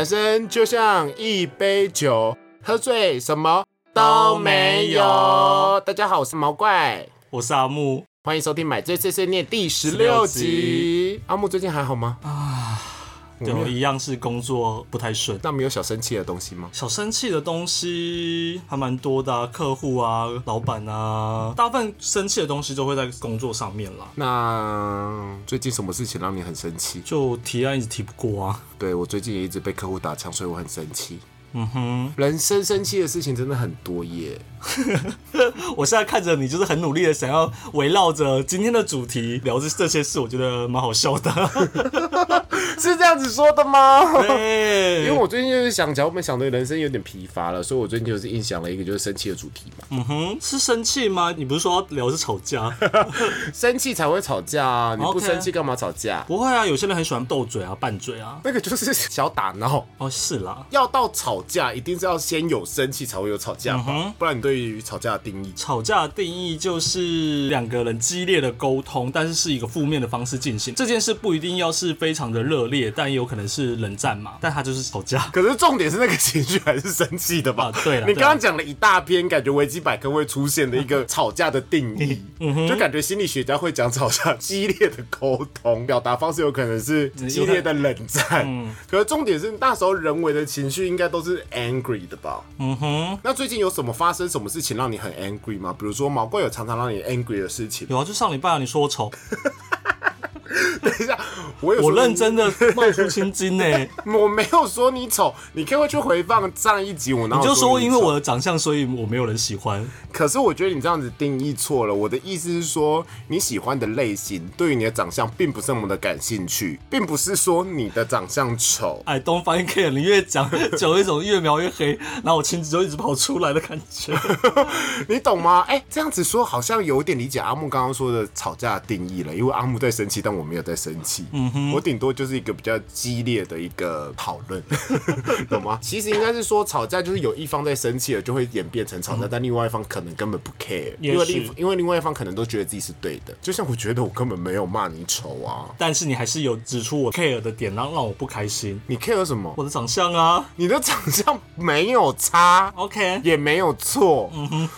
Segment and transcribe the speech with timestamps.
[0.00, 3.62] 人生就像一杯酒，喝醉什么
[3.92, 5.82] 都没有。
[5.84, 8.02] 大家好，我是毛怪，我是阿木。
[8.24, 11.20] 欢迎收听《买醉碎碎念》第十六集。
[11.26, 12.16] 阿木最近还好吗？
[13.44, 16.68] 就一样是工作不太顺，那没有小生气的东西吗？
[16.72, 24.06] 小生气的东西还蛮多的啊，客户啊、老板啊，大部分生气的东西都会在工作上面啦。
[24.14, 27.00] 那最近什么事情让你很生气？
[27.00, 28.60] 就提案一直提不过啊。
[28.78, 31.18] 对我最近也一直被客户打枪，所以我很生气。
[31.52, 34.38] 嗯哼，人生生气的事情真的很多耶。
[35.76, 41.30] 我现在看着你，就是很努力的想要围绕着今天的主题聊着这些事，我觉得蛮好笑的。
[42.78, 44.12] 是这样子说的吗？
[44.22, 49.84] 对，因为我最近就是想，讲，我们想对人生有点疲乏了，所以我最近就是印象了一个就是生气的主题嘛。
[49.90, 51.32] 嗯哼，是生气吗？
[51.36, 52.70] 你不是说聊是吵架？
[53.52, 54.96] 生气才会吵架啊！
[54.98, 56.22] 你不生气干嘛吵架？
[56.28, 59.86] 不会啊，有些人很喜欢斗嘴啊、拌嘴啊，那个就是小打闹。
[59.98, 64.12] 哦，是啦，要到吵架，一定是要先有生气才会有吵架吧？
[64.18, 65.52] 不然你对于吵架的定义？
[65.56, 70.74] 吵架的定义就是两个人激烈的沟通，但是是一个负面的方式进行。
[70.74, 74.32] 这件事不一定要是非常的热烈，但也有可能是冷战嘛。
[74.40, 75.18] 但他就是吵架。
[75.32, 77.72] 可是重点是那个情绪还是生气的吧？
[77.84, 82.20] 对了，你刚刚讲了一大篇，感觉维基百科会出现的一个吵架的定义，
[82.68, 88.44] 就感觉心理学家会讲吵架激烈的沟通，表达方式有可能是激烈的冷战。
[88.46, 92.40] 嗯可是重点是那时候人为的情绪应该都是 angry 的吧？
[92.58, 93.18] 嗯哼。
[93.22, 95.74] 那最近有什么发生什么事情让你很 angry 吗？
[95.78, 97.86] 比如说毛怪有常常让你 angry 的事情？
[97.90, 99.10] 有啊，就上礼拜啊，你说我丑。
[100.82, 101.18] 等一下，
[101.60, 103.64] 我有我认真的冒出青筋呢。
[104.06, 109.86] 我没有说你丑，你可以去回放上一集，我你就说因为我的长相，所以我没有人喜欢。
[110.12, 111.94] 可是我觉得你这样子定义错了。
[111.94, 119.00] 我的意思是说，你喜欢的类型对于你的长相并不是那么的感兴趣，并不是说你的长相丑。
[119.06, 124.12] 哎，don't find care，你越讲就有一种越描越黑，然后我青筋就一直跑出来的感觉，
[125.08, 125.64] 你懂吗？
[125.68, 131.24] 哎，这样子说好像有点理解阿木刚刚说的吵架的定义了，因为阿木在生气，但我没有在生气。
[131.74, 134.62] 我顶多就是一个比较激烈的一个讨论，
[135.48, 135.78] 懂吗？
[135.82, 143.34] 其实应该是说吵架就是有一方在生气了，就会演变成吵架，但另外一方可能根本不 care，因为另因为另外一方可能都觉得自己是对的。
[143.40, 148.80] 就像我觉得我根本没有骂你丑啊，但是你还是有指出我 care 的点，然后让我不开心。
[148.86, 149.52] 你 care 什么？
[149.56, 154.30] 我的长相啊，你的长相没有差，OK，也没有错。
[154.34, 154.68] 嗯哼。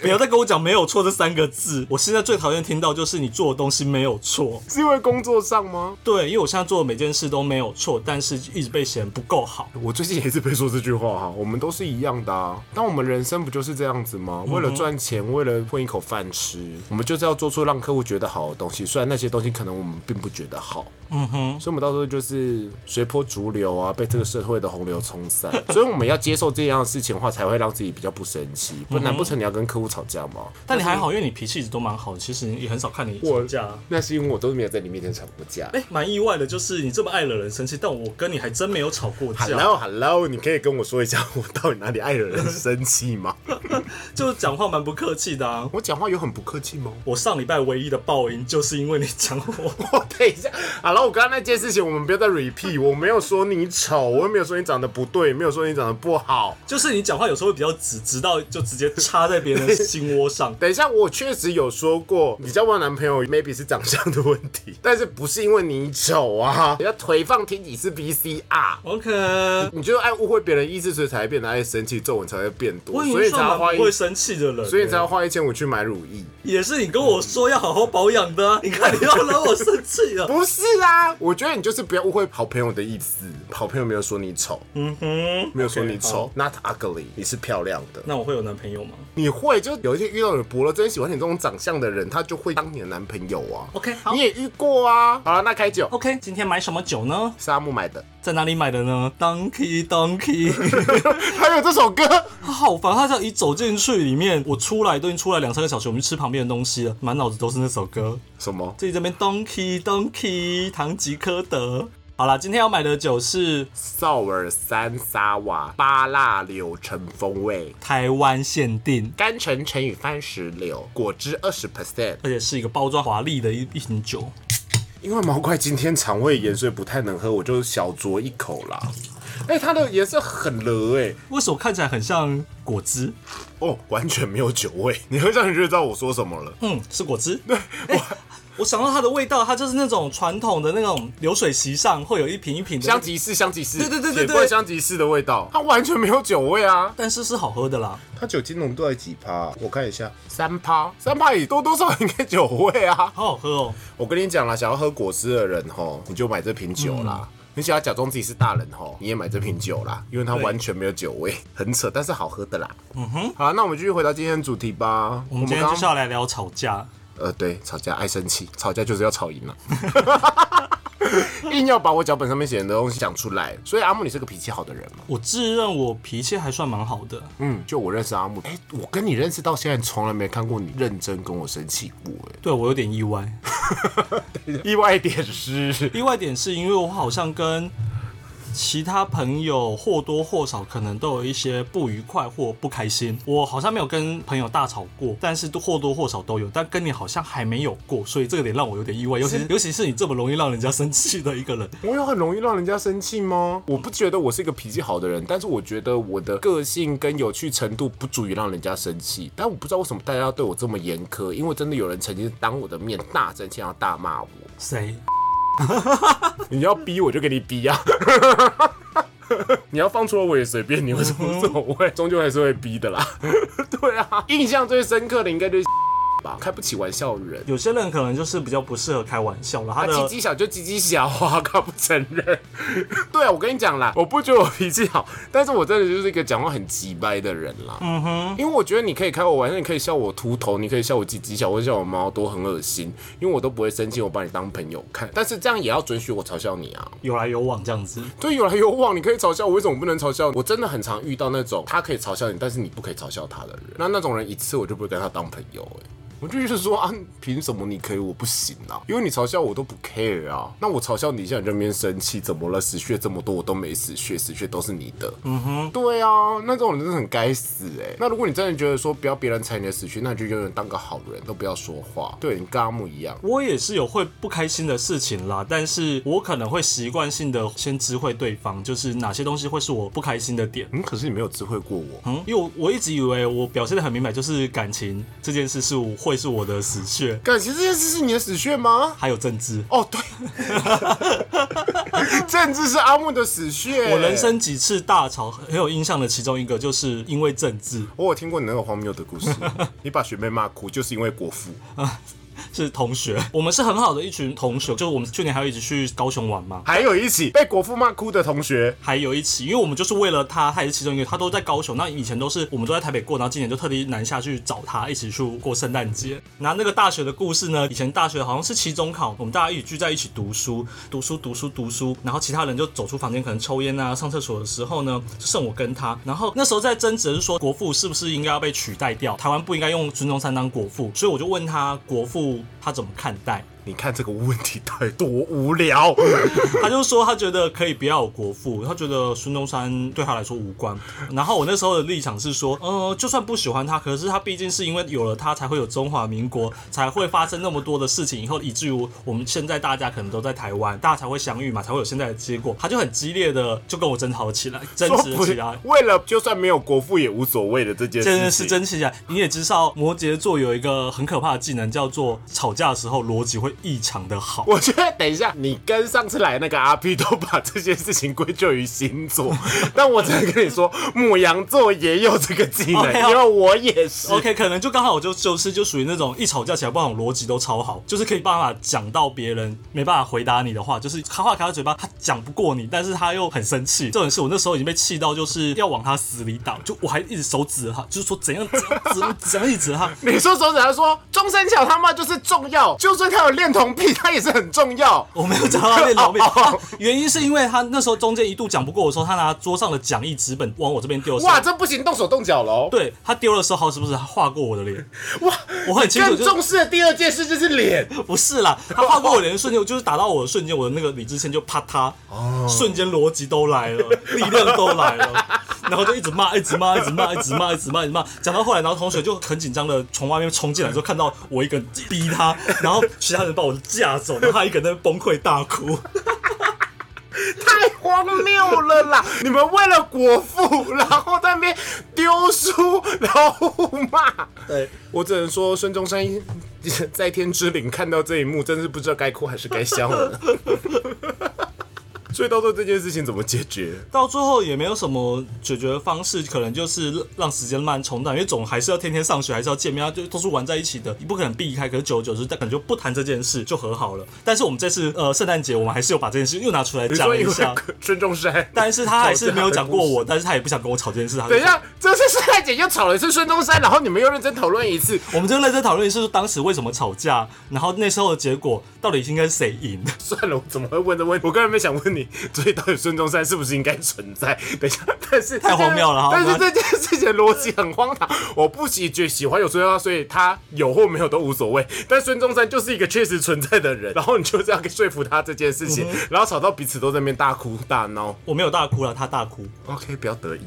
[0.00, 5.96] 不要再跟我讲没有错这三个字，我现在最讨厌听到就是你做的东西没有错，是因为工作上吗？
[6.04, 9.68] 对，因为我现在做的每件事都没有错，但是一直被嫌不够好。
[9.82, 12.60] 我最近也是被说这句话哈，我们都是一样的啊。
[12.74, 14.44] 但我们人生不就是这样子吗？
[14.48, 18.84] 为了赚钱，为了混一口饭吃，我们就是要做出让客户觉得好的东西。
[18.84, 25.50] 虽然那些东西可能我们并不觉得好，嗯哼，所以我们到时候就是随波逐流啊，被这个社会的洪流冲散。
[25.72, 28.74] 所以我们要接受这样的事情的话，才会让自己比较不生气。
[28.88, 30.42] 不难不成你要跟客户吵架吗？
[30.66, 33.68] 但你还好，因为你脾气一直都蛮好的，其实也很少看你吵架。
[33.88, 35.70] 那是因为我都没有在你面前吵过架。
[35.72, 39.46] 哎，蛮意外的，就是你这么爱惹人生气，但我跟你还真没有吵过架。
[39.46, 43.34] Hello，Hello，你可以跟我说一下我到底哪里爱惹人生气吗？
[44.14, 45.68] 就是讲话蛮不客气的啊。
[45.72, 46.92] 我讲话有很不客气吗？
[47.04, 49.74] 我上礼拜唯一的报应就是因为你讲我。
[49.92, 50.50] 我等一下，
[50.82, 52.80] 好了，我刚刚那件事情我们不要再 repeat。
[52.80, 60.54] 我没有说你丑，我又没有说你长得不对，没有说你长得不好，就是你讲话有时候会比较直，直到就直接插在别人的心窝上。
[60.58, 66.76] 等一下，我确实有说过，你交往男朋友 maybe 是长相的问题，但是不是因为你丑啊？
[66.80, 69.70] 要腿放听几次 B C R，OK？
[69.72, 76.24] 你就爱误会别人意思，所以才会变得爱生气，皱纹才会变多，所以才要花不会生气的人，所以才要花一千五去买乳液。
[76.42, 80.26] 也是你跟我说要好好保养的， 你看你要惹我生气了。
[80.26, 88.02] 不是啊，我觉得你就是不要误会好朋友的意思，好朋友没有说你丑，嗯哼，没有说你丑，not ugly，你是漂亮的。
[88.06, 88.92] 那我会有男朋友吗？
[89.14, 93.68] 你会，就有一天遇到你伯乐真喜欢你这种长相的人，他就会当你的男朋友啊。
[93.74, 95.20] OK，好，你也遇过啊。
[95.24, 95.86] 好了，那开酒。
[95.90, 97.34] OK，今天买什么酒呢？
[97.38, 100.52] 是阿木买的，在哪里买的呢？Donkey Donkey，
[101.38, 102.06] 还有这首歌，
[102.44, 102.94] 他好烦。
[102.94, 108.18] 他叫一走进去里面，我出来都已经出来两三个小时，我们去吃旁边的东西了，满脑子都是那首歌。
[108.38, 108.74] 什么？
[108.78, 111.88] 自己这边 Donkey Donkey，唐吉诃德。
[112.16, 124.30] 好了，今天要买的酒是绍尔三沙瓦巴辣柳橙风味，台湾限定，干橙橙与番石榴，果汁二十 percent，而且是一个包装华丽的一一瓶酒。
[125.02, 128.80] 因为毛怪今天肠胃炎，所以不太能喝，我就小酌一口啦。
[129.48, 133.10] 哎，它的颜色很热哎，为什么看起来很像果汁？
[133.58, 136.52] 哦，完全没有酒味，你喝上去就知道我说什么了。
[136.60, 137.40] 嗯，是果汁。
[137.46, 137.56] 对，
[137.88, 137.94] 我
[138.56, 146.92] 我想到它的味道，它就是那种传统的那种流水席上会有一瓶一瓶的香吉士，香吉士，对对对对对香吉士的味道，它完全没有酒味啊。
[146.96, 147.98] 但是是好喝的啦。
[148.18, 149.50] 它酒精浓度在几趴？
[149.60, 152.94] 我看一下，三趴，三趴也多多少少应该酒味啊。
[152.94, 153.74] 好好喝哦。
[153.96, 157.26] 我跟你讲啦，想要喝果汁的人吼，你就买这瓶酒啦。
[157.54, 162.68] 你想要假装自己是大人吼，你也买这瓶酒啦，因为它完全没有酒味，很扯，但是好喝的啦。
[162.94, 165.24] 嗯哼，好，那我们继续回到今天的主题吧。
[165.30, 166.86] 我们今天就是要来聊吵架。
[167.20, 169.56] 呃，对，吵架爱生气，吵架就是要吵赢了。
[171.50, 174.98] 硬要把我脚本上面写的东西讲出来，所以阿木，你是个脾气好的人吗？
[175.08, 183.26] 我自认我脾气还算蛮好的，嗯，就我认识阿木，哎、我跟你认识到现在，从来没看过你认真跟我生气过，哎对我有点意外。
[184.46, 187.68] 哎，意外点是，意外点是因为我好像跟
[188.52, 193.18] 其他朋友或多或少可能都有一些不愉快或不开心。
[193.24, 196.50] 我好像没有跟朋友大吵过，但是都或多或少都有。
[196.52, 199.18] 但跟你好像还没有过，所以这个点让我有点意外。
[199.18, 203.62] 尤其尤其是你这么容易让人家生气的一个人，我有很容易让人家生气吗？
[203.66, 209.30] 我不觉得我是一个脾气好的人，但是我觉得我的个性跟有趣程度不足以让人家生气。
[209.36, 214.28] 但我不知道为什么大家要对我这么严苛，因为真的有人曾经当我的面大生气，然后大骂我。
[214.58, 214.94] 谁？
[216.50, 217.78] 你要逼我就给你逼啊！
[219.70, 221.88] 你要放错我也随便你，为什么无所谓？
[221.90, 223.06] 终究还是会逼的啦。
[223.80, 225.64] 对啊，印象最深刻的应该就是
[226.22, 227.42] 吧，开不起玩笑的人。
[227.46, 232.38] 有些人可能就是比较不适合开玩笑了，他鸡鸡小就鸡鸡小啊，他不承认。
[233.12, 237.78] 对啊，我跟你讲啦，我不觉得我脾气好，但是我真的就是一个讲话很急掰的人啦。
[237.80, 245.08] 嗯哼，因为我觉得你可以开我玩笑，你可以笑我秃头，你可以笑我鸡鸡小，或者笑我毛多很恶心，因为我都不会生气，我把你当朋友看。
[245.14, 246.90] 但是这样也要准许我嘲笑你啊。
[247.02, 248.02] 有来有往这样子。
[248.20, 250.30] 对，有来有往，你可以嘲笑我，为什么不能嘲笑？
[250.34, 253.62] 我真的很常遇到那种他可以嘲笑你，但是你不可以嘲笑他的人。
[253.76, 255.86] 那那种人一次我就不会跟他当朋友、欸。
[256.20, 258.80] 我就是说啊，凭什么你可以我不行啊？
[258.86, 260.52] 因为你嘲笑我都不 care 啊。
[260.60, 262.60] 那我嘲笑你，一下你就边生气，怎么了？
[262.60, 265.12] 死穴这么多，我都没死穴，死穴都是你的。
[265.24, 272.16] 嗯哼，对啊，那这种人真的很该死哎、那如果你真的觉得说不要别人踩你的死穴，那你就永远当个好人，都不要说话。
[272.20, 273.16] 对你跟阿木一样。
[273.22, 280.68] 我也是有会不开心的事情啦，但是我可能会习惯性的先知会对方，就是哪些东西会是我不开心的点。
[280.72, 282.00] 嗯，可是你没有知会过我。
[282.04, 288.94] 嗯，因为我我一直以为我表现的很明白，就是感情这件事是我会是我的死穴，感情这件事是你的死穴吗？
[288.96, 289.62] 还有政治。
[289.68, 290.00] 哦，对，
[292.26, 293.90] 政治是阿木的死穴。
[293.92, 299.34] 我人生几次大吵很有印象的，其中一个就是因为政治，我有听过你那个荒谬的故事，
[299.82, 301.50] 你把学妹骂哭，就是因为国父。
[302.52, 316.20] 是同学， 我们是很好的一群同学，就是我们去年还有一起去高雄玩嘛，还有一起被国父骂哭的同学，还有一起，因为我们就是为了他，他也是其中一个，他都在高雄，那以前都是我们都在台北过，然后今年就特地南下去找他，一起去过圣诞节。
[316.38, 317.66] 那那个大学的故事呢？
[317.70, 325.98] 以前大学好像是期中考，我们大家一起聚在一起读书，读书读书读书，然后其他人就走出房间，可能抽烟啊、上厕所的时候呢，就剩我跟他。
[326.04, 333.44] 然后那时候在争执的是说国父是不是应该要被取代掉，台湾不应该用孙中山当国父，所以我就问他国父他怎么看待。
[333.70, 335.94] 你看这个问题到底多无聊？
[336.60, 340.76] 他就说他觉得可以不要有国父，他觉得孙中山对他来说无关。
[341.12, 352.56] 然后我那时候的立场是说，呃，就算不喜欢他，可是他毕竟是因为有了他，才会有中华民国，才会发生那么多的事情，以后以至于我们现在大家可能都在台湾，大家才会相遇嘛，才会有现在的结果。
[352.58, 355.56] 他就很激烈的就跟我争吵起来， 争执起来。
[355.62, 364.44] 为了就算没有国父也无所谓的这件事情，真的是争起来，你也知道摩羯座有一个很可怕的技能，叫做吵架的时候逻辑会异常的好。
[364.46, 369.36] 我觉得等一下，你跟上次来那个阿 P 都把这件事情归咎于星座，
[369.74, 374.12] 但我只能跟你说， 母羊座也有这个技能因为我也是。
[374.12, 383.90] OK，可能就刚好我就就是就属于那种一吵架起来，不管逻辑都超好，就是可以办法讲到别人没办法回答你的话，就是他话卡在嘴巴，他讲不过你，但是他又很生气。
[383.90, 389.90] 这种事我那时候已经被气到，就是要往他死里打，就我还一直手指着他，就是说怎样怎样怎样怎样一直他。
[390.00, 395.06] 你说手指他说钟山巧他妈就是重要，就算他有恋童癖，他也是很重要。
[395.14, 402.68] 我没有讲到他练老病 哦哦啊，原因是因为他那时候中间一度讲不过我的时候，他拿桌上的讲义纸本往我这边丢哇，这不行，动手动脚喽！
[402.70, 404.86] 对他丢的时候，好是不是他划过我的脸？
[405.22, 405.34] 哇，
[405.66, 407.88] 我很清楚，就是重视的第二件事就是脸。
[408.06, 411.90] 不是啦，他划过我脸的瞬间，我就是打到我的瞬间，我的那个理智线就啪嗒，
[412.46, 415.26] 瞬间逻辑都来了，力量都来了，
[415.62, 425.78] 然后就一直骂，一直骂，一直骂，一直骂，一直骂，一直骂，讲到后来，然后同学就很紧张的从外面冲进来，之后看到我一个人逼他，然后其他人把我架走，然后他一个人在崩溃大哭。
[427.44, 429.04] 太荒谬了啦！
[429.22, 431.54] 你们为了国父，然后在那边
[431.94, 434.10] 丢书，然后骂。
[434.46, 436.06] 对，我只能说孙中山
[436.92, 440.18] 在天之灵看到这一幕，真是不知道该哭还是该笑了。
[442.12, 443.74] 所以到最后这件事情怎么解决？
[443.90, 451.68] 到最后也没有什么解决的方式，可能就是让时间慢慢冲淡，因为总还是要天天上学，还是要见面，就都是玩在一起的，你不可能避开。
[451.68, 454.04] 可是久而久之，但可能就不谈这件事，就和好了。
[454.24, 457.54] 但是我们这次呃圣诞节，我们还是有把这件事又拿出来讲一下。
[457.80, 461.16] 孙中山，但是他还是没有讲过我，但是他也不想跟我吵这件事。
[461.28, 469.80] 等一下，这次圣诞节又吵了一次孙中山，然后你们又认真讨论一次，我们就认真讨论一次当时为什么吵架，然后那时候的结果到底应该是谁赢？
[469.98, 471.26] 算了，我怎么会问这问题？
[471.26, 471.99] 我刚才没想问你，
[472.32, 472.80] 所以 到底。
[472.80, 474.32] 孙中山是不是应该存在？
[474.58, 474.80] 等一下，
[475.10, 476.08] 但是太荒谬了。
[476.10, 478.08] 但是这件事情逻辑很荒唐。
[478.34, 481.66] 我不喜觉喜欢有孙中山，所以他有或没有都无所谓。
[481.86, 488.16] 但孙中山就是一个确实存在的人，然后你就这样说服他这件事情，然后吵到彼此都在那边大哭大闹。
[488.24, 489.46] 我没有大哭了，他大哭。
[489.66, 490.40] OK，不要得意，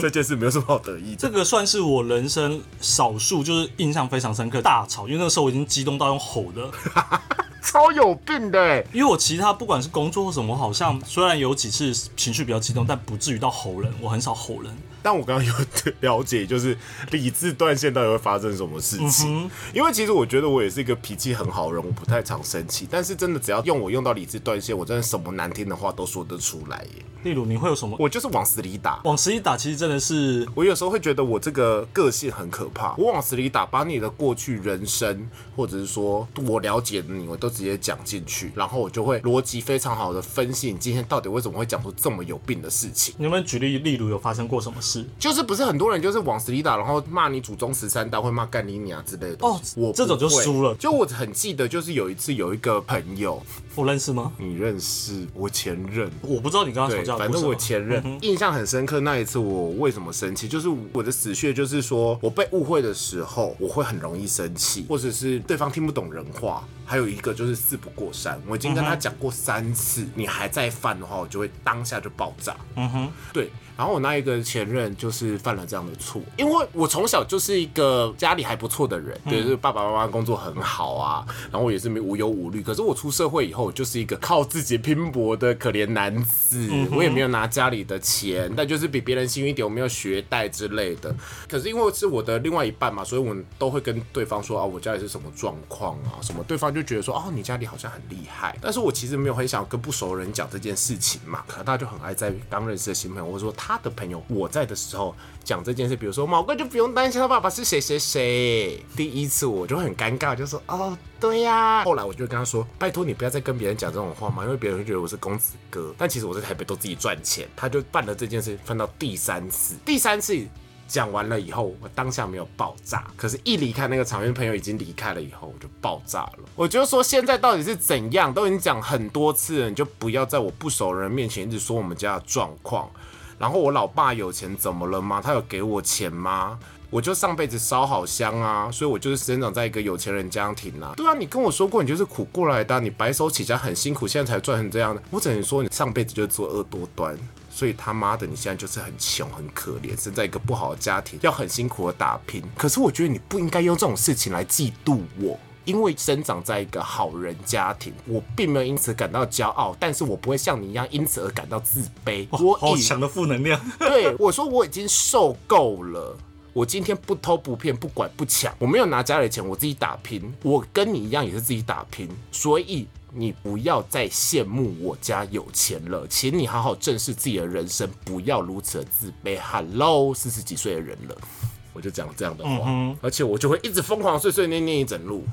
[0.00, 1.16] 这件事没有什么好得意的。
[1.16, 6.70] 这个算是我人生少数就是印象非常深刻大吵，因为那个时候我已经激动到用吼的。
[7.62, 13.92] 超有病的，因为我其他不管是工作或什么，好像虽然有几次情绪比较激动，但不至于到吼人。
[14.00, 14.72] 我很少吼人。
[15.06, 15.54] 但我刚刚有
[16.00, 16.76] 了解，就是
[17.12, 19.48] 理智断线到底会发生什么事情。
[19.72, 22.88] 因为其实我觉得我也是一个脾气很好的人，我不太常生气。
[22.90, 27.04] 但是真的只要用我用到理智断线，我真的什么难听的话都说得出来耶。
[27.22, 27.96] 例如你会有什么？
[28.00, 29.56] 我就是往死里打，往死里打。
[29.56, 32.92] 其实真的是，我有时候会觉得我这个个性很可怕。
[32.96, 43.14] 我往死里打，把你的过去人生，或者是说我了解的你，我都直接讲进去，然后我就会逻辑非常好的分析你今天到底为什么会讲出这么有病的事情。
[43.18, 43.78] 你有没有举例？
[43.78, 44.95] 例如有发生过什么事？
[45.20, 45.76] 就是不是很。
[45.76, 49.46] 多人就是往死里打，然后骂你祖宗十三代，会骂干你娘之类的。
[49.46, 50.74] 哦，我这种就输了。
[50.76, 53.42] 就我很记得，就是有一次有一个朋友，
[53.74, 54.32] 我认识吗？
[54.38, 56.10] 你认识我前任？
[56.22, 57.14] 我不知道你跟他吵架。
[57.18, 59.00] 反正我前任印象很深刻。
[59.00, 60.48] 那一次我为什么生气？
[60.48, 66.66] 就是我的死穴，就是说我被误会的时候，我会很容易生气，或者是对方听不懂人话。
[66.86, 72.56] 还有一个就是事不过三，我已经跟他讲过三次，你还在犯的话，我就会当下就爆炸。
[72.76, 73.50] 嗯哼，对。
[73.76, 82.62] 然后我那一个前任就是犯了这样的错，因为我从小就是一个家里还不错的人，对，就是爸爸妈妈工作很好啊，然后我也是没无忧无虑。
[82.62, 91.14] 可是我出社会以后，就是一个靠自己拼搏的可怜男子，我也没有拿家里的钱，但就是比别人幸运一点，我没有学贷之类的。
[91.46, 98.54] 可是因为是我的另外一半嘛，所以我都会跟对方说啊，我家里是什么状况啊，什么对方就觉得说，哦，你家里好像很厉害。
[98.60, 103.80] 但是我其实没有很想跟不熟人讲这件事情嘛，可能大家就很爱在刚认识的新朋友，或者说他。
[103.86, 105.14] 的朋友，我在的时候
[105.44, 108.84] 讲这件事，比如说毛哥就不用担心他爸爸是谁谁谁。
[108.96, 111.84] 第一次我就很尴尬，就说哦对呀。
[111.84, 115.94] 后来我就跟他说，拜托你不要再跟别人讲这种话嘛，因为别人会觉得我是公子哥。
[115.96, 117.46] 但其实我在台北都自己赚钱。
[117.54, 120.36] 他就办了这件事，翻到第三次，第三次
[120.88, 126.38] 讲完了以后，我当下没有爆炸，可是一离开那个场面，朋友已经离开了以后，我就爆炸了。
[126.54, 132.88] 我就说现在到底是怎样，都已经讲很多次了，你就不要在我不熟人面前一直说我们家的状况。
[133.38, 135.20] 然后我老爸有钱怎么了吗？
[135.22, 136.58] 他有给我钱吗？
[136.88, 140.94] 我就上辈子烧好香啊，所以我就是生长在一个有钱人家庭啊。
[140.96, 145.02] 对啊，你跟我说过你就是苦过来的，你白手起家很辛苦，现在才赚成这样的。
[145.10, 147.18] 我只能说你上辈子就作恶多端，
[147.56, 152.42] 所以他妈的你现在就是很穷很可怜，生在一个不好的家庭，要很辛苦的打拼。
[152.54, 155.40] 可是我觉得你不应该用这种事情来嫉妒我。
[155.64, 162.28] 因为生长在一个好人家庭，我并没有因此感到骄傲，但是我不会像你一样因此而感到自卑。
[162.30, 163.58] 我好强的负能量。
[163.78, 166.14] 对，我说我已经受够了。
[166.52, 170.32] 我今天不偷不骗，不管不抢，我没有拿家里的钱，我自己打拼。
[170.44, 172.86] 我跟你一样也是自己打拼，所以
[173.18, 179.38] 你不要再羡慕我家有钱了，请你好好正视自己的人生，不要如此的自卑。
[179.40, 181.16] Hello，四十几岁的人了，
[181.72, 182.70] 我就讲这样的话，
[183.00, 185.24] 而且我就会一直疯狂碎碎念念一整路。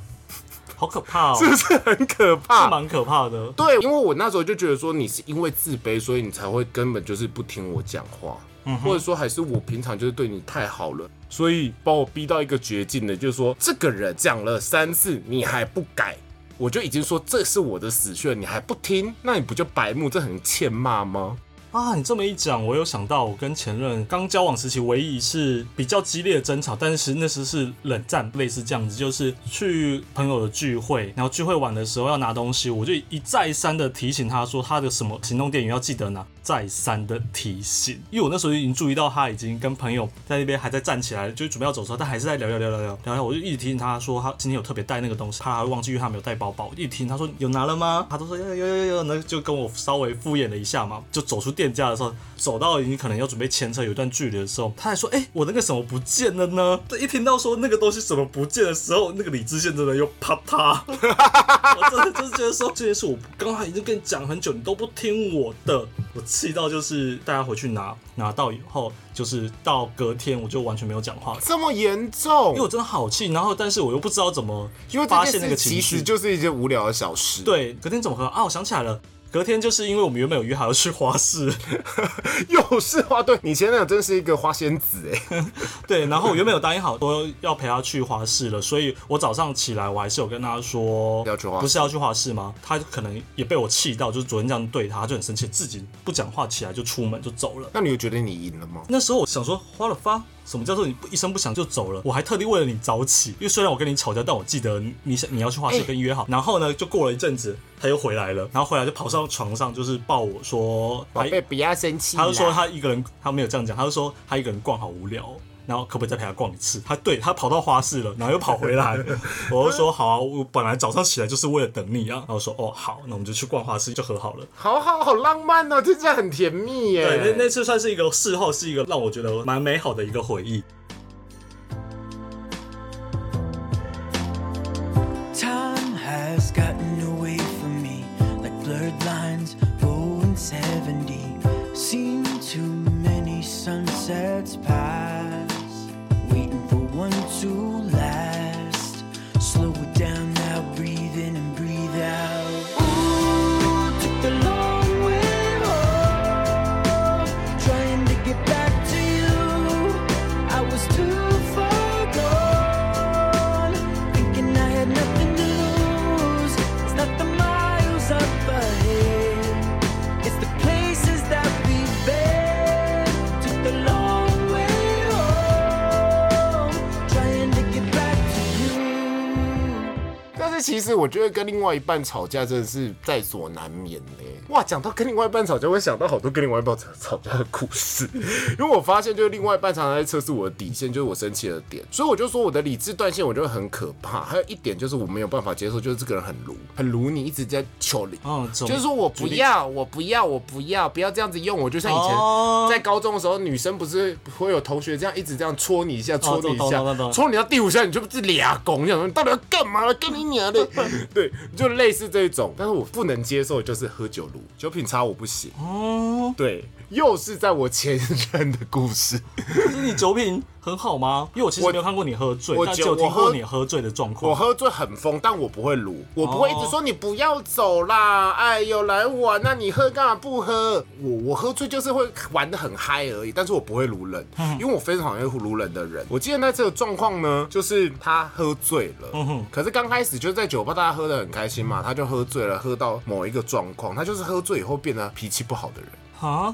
[0.76, 1.36] 好可怕哦！
[1.40, 2.64] 是不是很可怕？
[2.64, 3.52] 是蛮可怕的。
[3.52, 8.38] 对，因为我那时候就觉得说，你是因为自卑，所以你才会根本就是不听我讲话，
[8.84, 16.18] 或者说还是我平常就是对你太好了，所以把我逼到一个绝境的，就是说这个人讲了三次你还不改，
[16.64, 20.10] 我就已经说这是我的死穴，你还不听，那你不就白目？
[20.10, 21.38] 这很欠骂吗？
[21.74, 36.24] 啊，你这么一讲，我有想到我跟前任刚交往时期，唯一一次比较激烈的争吵，但是那时是冷战，类似这样子，就是去朋友的聚会，然后聚会晚的时候要拿东西，我就一再三的提醒他说，他的什么行动电源要记得拿。
[36.44, 43.24] 再三的提醒，因为我那时候已经注意到他已经跟朋友在那边还在站起来，就准备要走的时候，但还是在聊聊聊聊聊聊。
[43.24, 46.70] 我就一直提醒他说，他今天有特别带那个东西，他会忘记，因为他没有带包包。
[46.76, 48.06] 一直提醒他说有拿了吗？
[48.10, 51.63] 他都说有有有有，那就跟我稍微敷衍了一下嘛，就走出店。
[51.64, 60.82] 店家的时候，走到已经可能要准备牵车有一段距离的时候，他还说：“哎、我那个什么不见了呢？”一听到说那个东西什么不见的时候，那个理智线真的又啪嗒。
[60.86, 71.40] 我真的就是觉得说这件事我刚才已经跟你讲很久，你都不听我的，我气到就是大家回去拿拿到以后，就是到隔天我就完全没有讲话了。
[71.42, 72.62] 这么严重因为？
[72.62, 78.44] 我真的好气，然后但是我又不知道怎么因为发现那个情绪，其实就是一件无聊的小事。，对，隔天怎么喝啊？
[78.44, 79.00] 我想起来了，
[79.34, 81.52] 隔天就是因为我们原本有约好要去花市，
[82.50, 85.44] 又是花，对你前男友真是一个花仙子哎。
[85.88, 92.54] 对，然后我原本有答应好说要陪他去花市了，所以我早上起来我还是有跟他说要去花不是要去花市吗？
[92.62, 97.68] 他可能也被我气到，就是昨天这样对他，他就很生气，自己不讲话起来就出门就走了。
[97.74, 98.84] 那你有觉得你赢了吗？
[98.88, 102.02] 那时候我想说，花了发，什么叫做你不一声不响就走了？
[102.04, 106.26] 我还特地为了你早起，因为虽然我跟你吵架，但我记得你想你要去画室跟约好。
[106.30, 112.18] 然后呢，就过了一阵子，他又回来了，然后回来就跑上床上，就是抱我说，宝贝，不要生气。
[112.18, 115.30] 他就说他一个人，他没有这样讲，他就说他一个人逛好无聊。
[115.66, 116.82] 然后可不可以再陪他逛一次？
[116.86, 118.98] 他对他跑到花市了，然后又跑回来，
[119.52, 122.18] 我就说好啊，我本来早上起来就是为了等你啊。
[122.20, 124.46] 然后说哦好，那我们就去逛花市，就和好了。
[124.54, 127.06] 好好好浪漫哦，听起来很甜蜜耶。
[127.06, 130.64] 对，那那次算是一个事后是一个让我觉得蛮美好的一个回忆。
[135.34, 138.06] Time has gotten away from me
[138.42, 141.34] like blurred lines, 0 and 70.
[141.74, 142.62] Seen too
[143.04, 145.33] many sunsets pass,
[181.04, 184.33] 我觉得跟另外一半吵架真的是在所难免嘞。
[184.54, 188.08] 哇，讲到跟另外一半吵架，我会想到好多跟另外一半吵吵架的故事。
[188.60, 191.84] 因为我发现，就是另外一半常常在测试我的底线，就是我生气的点。
[191.90, 194.22] 所以我就说我的理智断线，我觉得很可怕。
[194.22, 198.20] 还有一点就是我没有办法接受，就是这个人很鲁，很鲁你，一直在求你。
[198.24, 201.68] 嗯，就是说我不要，我不要，我不要，不要这样子用我。
[201.68, 206.80] 就像以哦前在高中的时候，女生不是会有同学这样一直这样戳你一下，戳你一下
[207.12, 209.94] 戳你到第五下，你就不是俩拱，你想说你到底要干嘛了？
[209.96, 210.64] 跟你娘的，
[211.12, 212.54] 对，就类似这种。
[212.56, 215.52] 但是我不能接受就是喝酒撸，酒品差我不行。
[215.60, 218.00] 哦，对，又是在我前
[218.32, 219.22] 任的故事。
[219.36, 221.28] 可是你酒品很好吗？
[221.34, 224.32] 因为我其实我没有看过你喝醉我，但只有听酒我喝过你喝醉的状况。
[224.32, 230.86] 我喝醉很疯，但我不会撸，我不会一直说你不要走啦，哎呦来玩，那你喝干嘛不喝？
[231.02, 234.26] 我我喝醉就是会玩的很嗨而已，但是我不会撸人，
[234.60, 236.06] 因为我非常讨厌撸人的人。
[236.08, 245.90] 我记得那次的状况呢，就是他喝醉了，可是刚开始就是在酒吧大家喝的很开心嘛，他就喝醉了，喝到某一个状况，他就是喝醉以后变得脾气不好的人。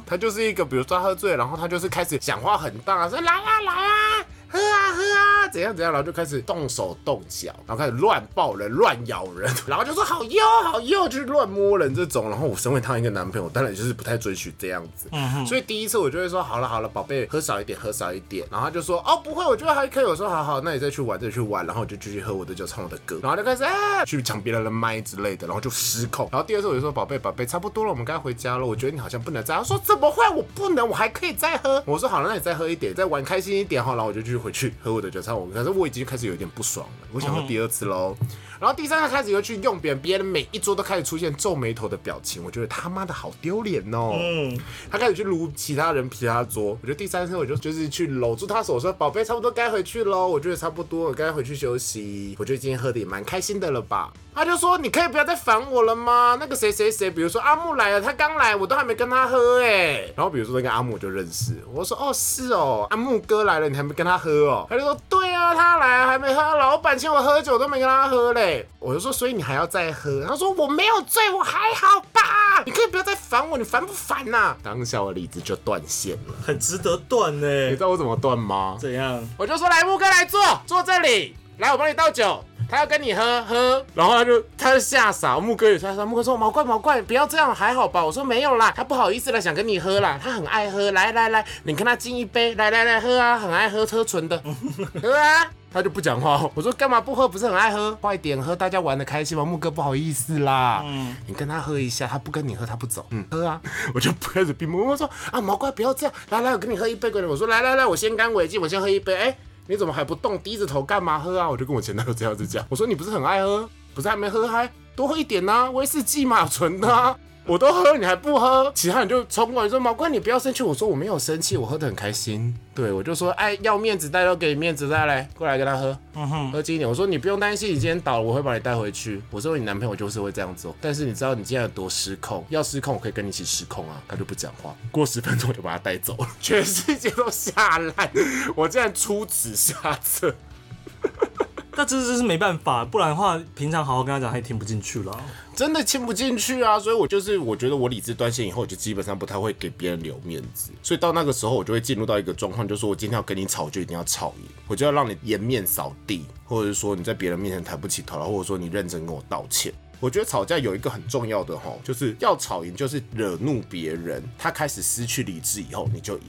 [0.06, 12.30] 他就是一个，比如说他喝醉，然后他就是开始讲话很大，说来啊来啊，喝啊喝啊，怎样怎样，然后就开始动手动脚，然后开始乱抱人、乱咬人，然后就说好哟好哟，就是乱摸人这种。
[12.30, 18.46] 然后我身为他一个男朋友，当然就是不太准许这样子，嗯所以第一次我就会说好了好了，宝贝，喝少一点，喝少一点。
[18.52, 20.06] 然后他就说哦不会，我觉得还可以。
[20.06, 21.66] 我说好好，那你再去玩，再去玩。
[21.66, 26.28] 然后我就继续喝我的酒，唱我的歌，然后就开始啊去抢别人的麦之类的，然后就失控。
[26.32, 28.66] 然后第二次我就说宝贝宝贝，差不多了，我们该回家了。
[28.66, 29.56] 我觉得你好像不能再。
[29.56, 30.28] 他说怎么会？
[30.30, 31.82] 我不能，我还可以再喝。
[31.86, 33.92] 我说好了，那你再喝一点，再玩开心一点哈。
[33.92, 35.46] 然后我就继续回去喝我的酒，唱我。
[35.52, 38.16] 可是我已经开始有点不爽了，我想喝第二次喽。
[38.60, 44.12] 然后第三次开始又去用别人，别人每一桌都开始出现皱眉头的表情，我觉得他妈的好丢脸哦。
[44.20, 44.60] 嗯，
[44.92, 52.36] 他开始去撸其他人其他桌，我觉得第三次我就就是去搂住他手说：“宝贝，差不多该回去喽，我觉得差不多，我该回去休息。
[52.38, 56.38] 我觉得今天喝的也蛮开心的了吧？”他就说：“你可以不要再烦我了吗？
[56.40, 60.06] 那个谁谁谁，比如说阿木来了，他刚来，我都还没跟他喝哎。
[60.16, 64.66] 然后比如说那个阿木我就认识，我说：哦是哦，阿木哥来了，你还没跟他喝哦？
[64.70, 68.68] 他就说：对啊，他来还没喝，老板请我喝酒都没跟他喝嘞。
[68.80, 70.26] 我就说：所以你还要再喝？
[70.28, 72.22] 他说：我没有醉，我还好吧。
[72.66, 76.34] 你可以不要再烦我，你烦不烦呐、当下我理智就断线了。
[76.46, 77.78] 很值得断你知。
[77.78, 78.76] 道我怎么断吗？
[78.80, 79.26] 怎样？
[79.38, 82.44] 我就说来木哥来坐，坐这里，来我帮你倒酒。
[82.70, 86.06] 他要跟你喝喝，然后他就他就吓傻，木哥也吓傻。
[86.06, 88.06] 木哥说毛怪毛怪，不要这样，还好吧？
[88.06, 94.42] 我说没有啦，他不好意思了，想跟你喝啦，他很爱喝，来来来，你跟他敬一杯，来来来喝啊，很爱喝车纯的，
[95.02, 95.48] 喝啊。
[95.72, 96.50] 他就不讲话。
[96.56, 97.28] 我说干嘛不喝？
[97.28, 97.92] 不是很爱喝？
[98.02, 99.46] 快点喝，大家玩的开心吗？
[99.46, 103.62] 木哥不好意思啦，嗯，你跟他喝一下，他不跟你喝，他不走，嗯，喝啊，
[103.94, 109.38] 我就开始逼木哥说啊，毛怪不要这样，来来，我跟你喝一杯，我说来来来，我先干为敬，我先喝一杯，哎。
[109.70, 110.40] 你怎么还不动？
[110.40, 111.48] 低着头干嘛喝啊？
[111.48, 117.16] 我就跟我前男友这样子讲，我说你不是很爱喝，不是还没喝嗨，多喝一点呐，威士忌嘛，纯的啊。
[117.46, 118.72] 我都喝，你还不喝？
[118.76, 132.46] 其他人就冲过来说：“毛怪，你不要生气。”我说：“我没有生气，我喝得很开心。”对我就说：“哎，要面子，大家都给你面子，再来过来跟他喝，嗯哼，喝近一点。”我说：“你不用担心，你今天倒了，我会把你带回去。”我说：“你男朋友就是会这样做，但是你知道你今天有多失控？
[132.50, 134.76] 要失控，我可以跟你一起失控啊！”他就不讲话。
[134.92, 138.12] 过十分钟我就把他带走了，全世界都吓烂，
[138.56, 140.36] 我竟然出此下策。
[141.80, 145.18] 那这这是没办法，不然的话，平常好好跟他讲，他也听不进去了。
[145.56, 146.78] 真的听不进去啊！
[146.78, 150.72] 所以我就是我觉得我理智断线以后，就基本上不太会给别人留面子。
[150.84, 159.72] 所以到那个时候，我就会进入到一个状况，就是我今天要跟你吵，就一定要吵赢，我就要让你颜面扫地，或者是说你在别人面前抬不起头来，或者说你认真跟我道歉。
[160.02, 166.24] 我觉得吵架有一个很重要的哈，就是要吵赢，就是惹怒别人，他开始失去理智以后，你就赢。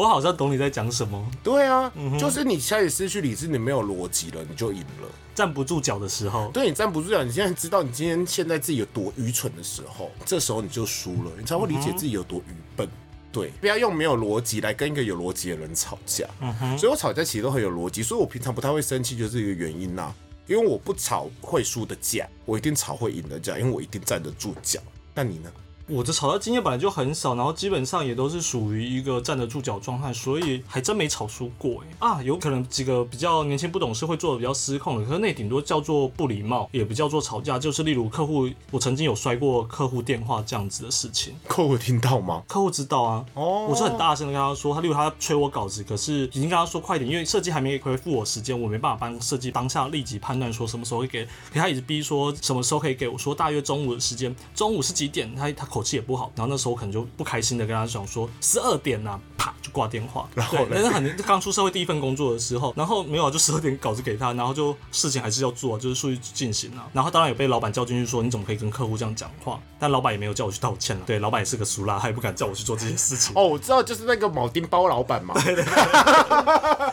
[0.00, 1.30] 我好像懂你在讲什么。
[1.42, 5.08] 对啊，就是你开始失去理智，你没有逻辑了，你就赢了。
[5.34, 12.88] 站不住脚的时候，对你站不住脚，你现在知道你今天现在自己有多愚蠢的时候，这时候你就输了，你才会理解自己有多愚笨。
[13.30, 16.26] 对，不要用没有逻辑来跟一个有逻辑的人吵架。
[16.40, 20.10] 嗯哼，所以我吵架其实都很有逻辑，所以我平常不太会生气，就是一个原因呐。
[20.46, 24.80] 因为我不吵会输的架，我一定吵会赢的架，因为我一定站得住脚。
[25.14, 25.52] 那你呢？
[25.90, 41.34] 我的吵架经验本来就很少，然后基本上也都是属于一个站得住脚状态，所以还真没吵输过哎啊，有可能几个比较年轻不懂事会做的比较失控的，可是那顶多叫做不礼貌，也不叫做吵架，就是例如客户，我曾经有摔过客户电话这样子的事情。
[41.48, 42.44] 客户听到吗？
[42.46, 55.34] 客户知道啊，哦，我是很大声的跟他说，他例如他催我稿子，可是已经跟他说快点，因为设计还没回复我时间，我没办法帮设计当下立即判断说什么时候会给，给他一直逼说什么时候可以给我说大约中午的时间，中午是几点？
[55.34, 56.60] 他他口气也不好，然后那。
[56.60, 60.28] 时候可能就不开心的跟他讲说十二点呐，啪就挂电话。
[60.34, 66.86] 然后，但是很刚出社会第一份工作的时候，然后没有就十二点稿子给他，然后就事情还是要做，就是数据进行啊。
[66.92, 69.58] 然后当然有被老板叫进去说你怎么可以跟客户这样讲话？
[69.78, 71.02] 但老板也没有叫我去道歉了。
[71.06, 73.32] 对，老板也是个俗辣，他也不敢叫我去做这些事情。
[73.40, 75.32] 哦，我知道，就是那个铆钉包老板嘛。
[75.42, 75.64] 对 对。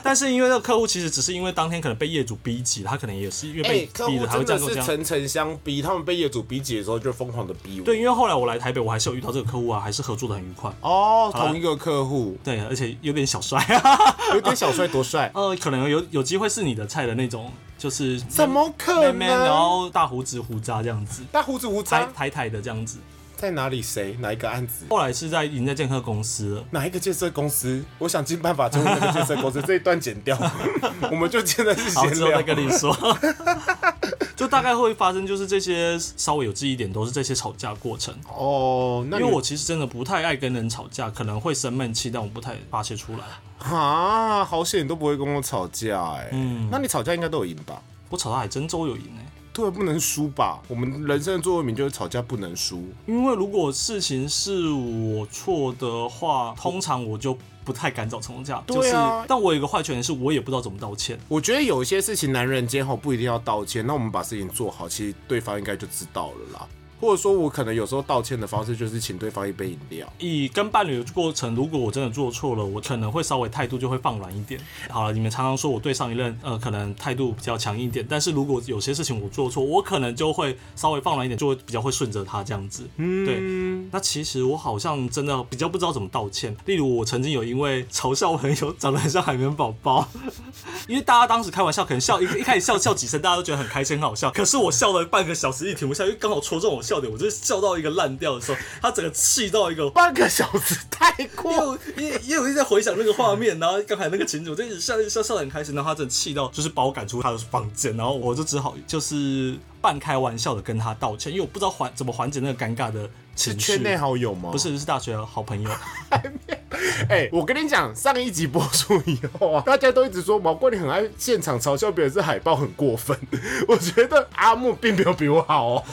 [0.02, 5.82] 但是因为那个客户其实只是因为当天可能被业主逼急，他可能也是因为被逼的，他会这样是层层相逼。
[5.82, 7.86] 他们被业主逼急的时候，就疯狂的逼我。
[7.86, 10.36] 对，因为后来我来台北，我还是有遇到这个客户啊，还是合作的。
[10.38, 13.60] 很愉快哦，同一个客户，对，而且有点小帅，
[14.36, 15.32] 有点小帅，多帅？
[15.36, 19.28] 呃，可能有有机会是你的菜的那种，就是怎么可能？
[19.28, 23.00] 然后大胡子胡渣这样子，大胡子胡渣，台台的这样子，
[23.38, 23.82] 在哪里？
[23.82, 24.18] 谁？
[24.20, 24.86] 哪一个案子？
[24.90, 27.84] 后来是在赢在建设公司，哪一个建设公司？
[28.00, 30.36] 我想尽办法进入那个建设公司，这一段剪掉，
[31.12, 32.38] 我们就真的是闲聊。
[32.38, 32.92] 再跟你说。
[34.36, 39.04] 就大概会发生，就是这些稍微有记忆点，都是这些吵架过程哦。
[39.10, 43.68] 那因为我其实真的不太爱跟人吵架，可能会生闷气，但我不太发泄出来。
[43.76, 46.30] 啊，好险你都不会跟我吵架哎。
[46.34, 47.82] 嗯，那你吵架应该都有赢吧？
[48.10, 49.26] 我吵架还真都有赢哎。
[49.58, 50.62] 对，不能输吧？
[50.68, 52.84] 我们人生的座右铭就是吵架不能输。
[53.08, 57.38] 因为如果事情是我错的话，通常我就。
[57.68, 59.26] 不太敢找吵架，对啊。
[59.28, 61.20] 但我有一个坏缺点是，我也不知道怎么道歉。
[61.28, 66.68] 我觉得有一些事情，男人间后不一定要道歉，那我们把事情做好，其实对方应该就知道了啦。
[67.00, 70.12] 或者说，我可能有时候道歉的方式就是请对方一杯饮料。
[70.18, 74.60] 以跟伴侣的过程，如果我真的做错了，我可能会稍微态度就会放软一点。
[74.90, 78.06] 好了，你们常常说我对上一任，呃，可能态度比较强硬一点。
[78.10, 82.88] 但是如果有些事情我做错，我可能就会稍微放软一点，就会比较会顺着他这样子。
[82.98, 83.90] 嗯，对。
[83.92, 86.56] 那其实我好像真的比较不知道怎么道歉。
[86.66, 90.08] 例如，我曾经有因为嘲笑我朋友长得很像海绵宝宝，
[90.90, 94.32] 因为大家当时开玩笑，可能笑一一开始笑笑几声，大家都觉得很开心很好笑。
[94.32, 96.82] 可是我笑了半个小时，一停不下，因为刚好戳中我。
[96.88, 113.10] 笑点，我就笑到一个烂掉的时候，他整个气到一个半个小时太过，也也有一直在回想那个画面，然后刚才那个情景，我就一直笑笑笑得很开心，然后他真的气到就是把我赶出他的房间，然后我就只好就是半开玩笑的跟他道歉，因为我不知道缓怎么缓解那个尴尬的。
[113.38, 114.50] 是圈内好友吗？
[114.52, 115.70] 不是，是大学好朋友。
[117.10, 123.18] 哎，我跟你讲，上一集播出以后啊， 大家都一直说毛怪你很爱现场嘲笑别人是海报很过分。
[123.68, 125.84] 我觉得阿木并没有比我好哦，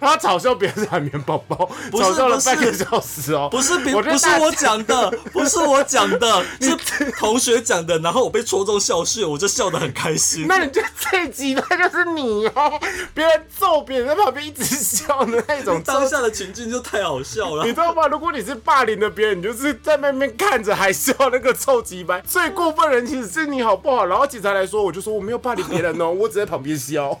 [0.00, 3.48] 他嘲笑别人是海绵宝宝，嘲笑了半个小时哦。
[3.50, 6.76] 不是，不是我讲的，不是我讲的，是
[7.18, 7.98] 同学讲的。
[8.00, 10.46] 然后我被戳中笑穴，我就笑得很开心。
[10.46, 12.78] 那你就最极端就是你哦，
[13.14, 16.80] 别人揍别人在旁边一直笑的那种当下的情境就。
[16.90, 18.08] 太好笑了，你知道吗？
[18.08, 22.20] 如果你是霸凌的别人，你就是在那边看着还笑那个臭鸡掰。
[22.26, 24.04] 最过分的人其实是你好不好？
[24.06, 27.16] 然后警察来说，我就说我没有霸凌别人哦， 我只在旁边笑，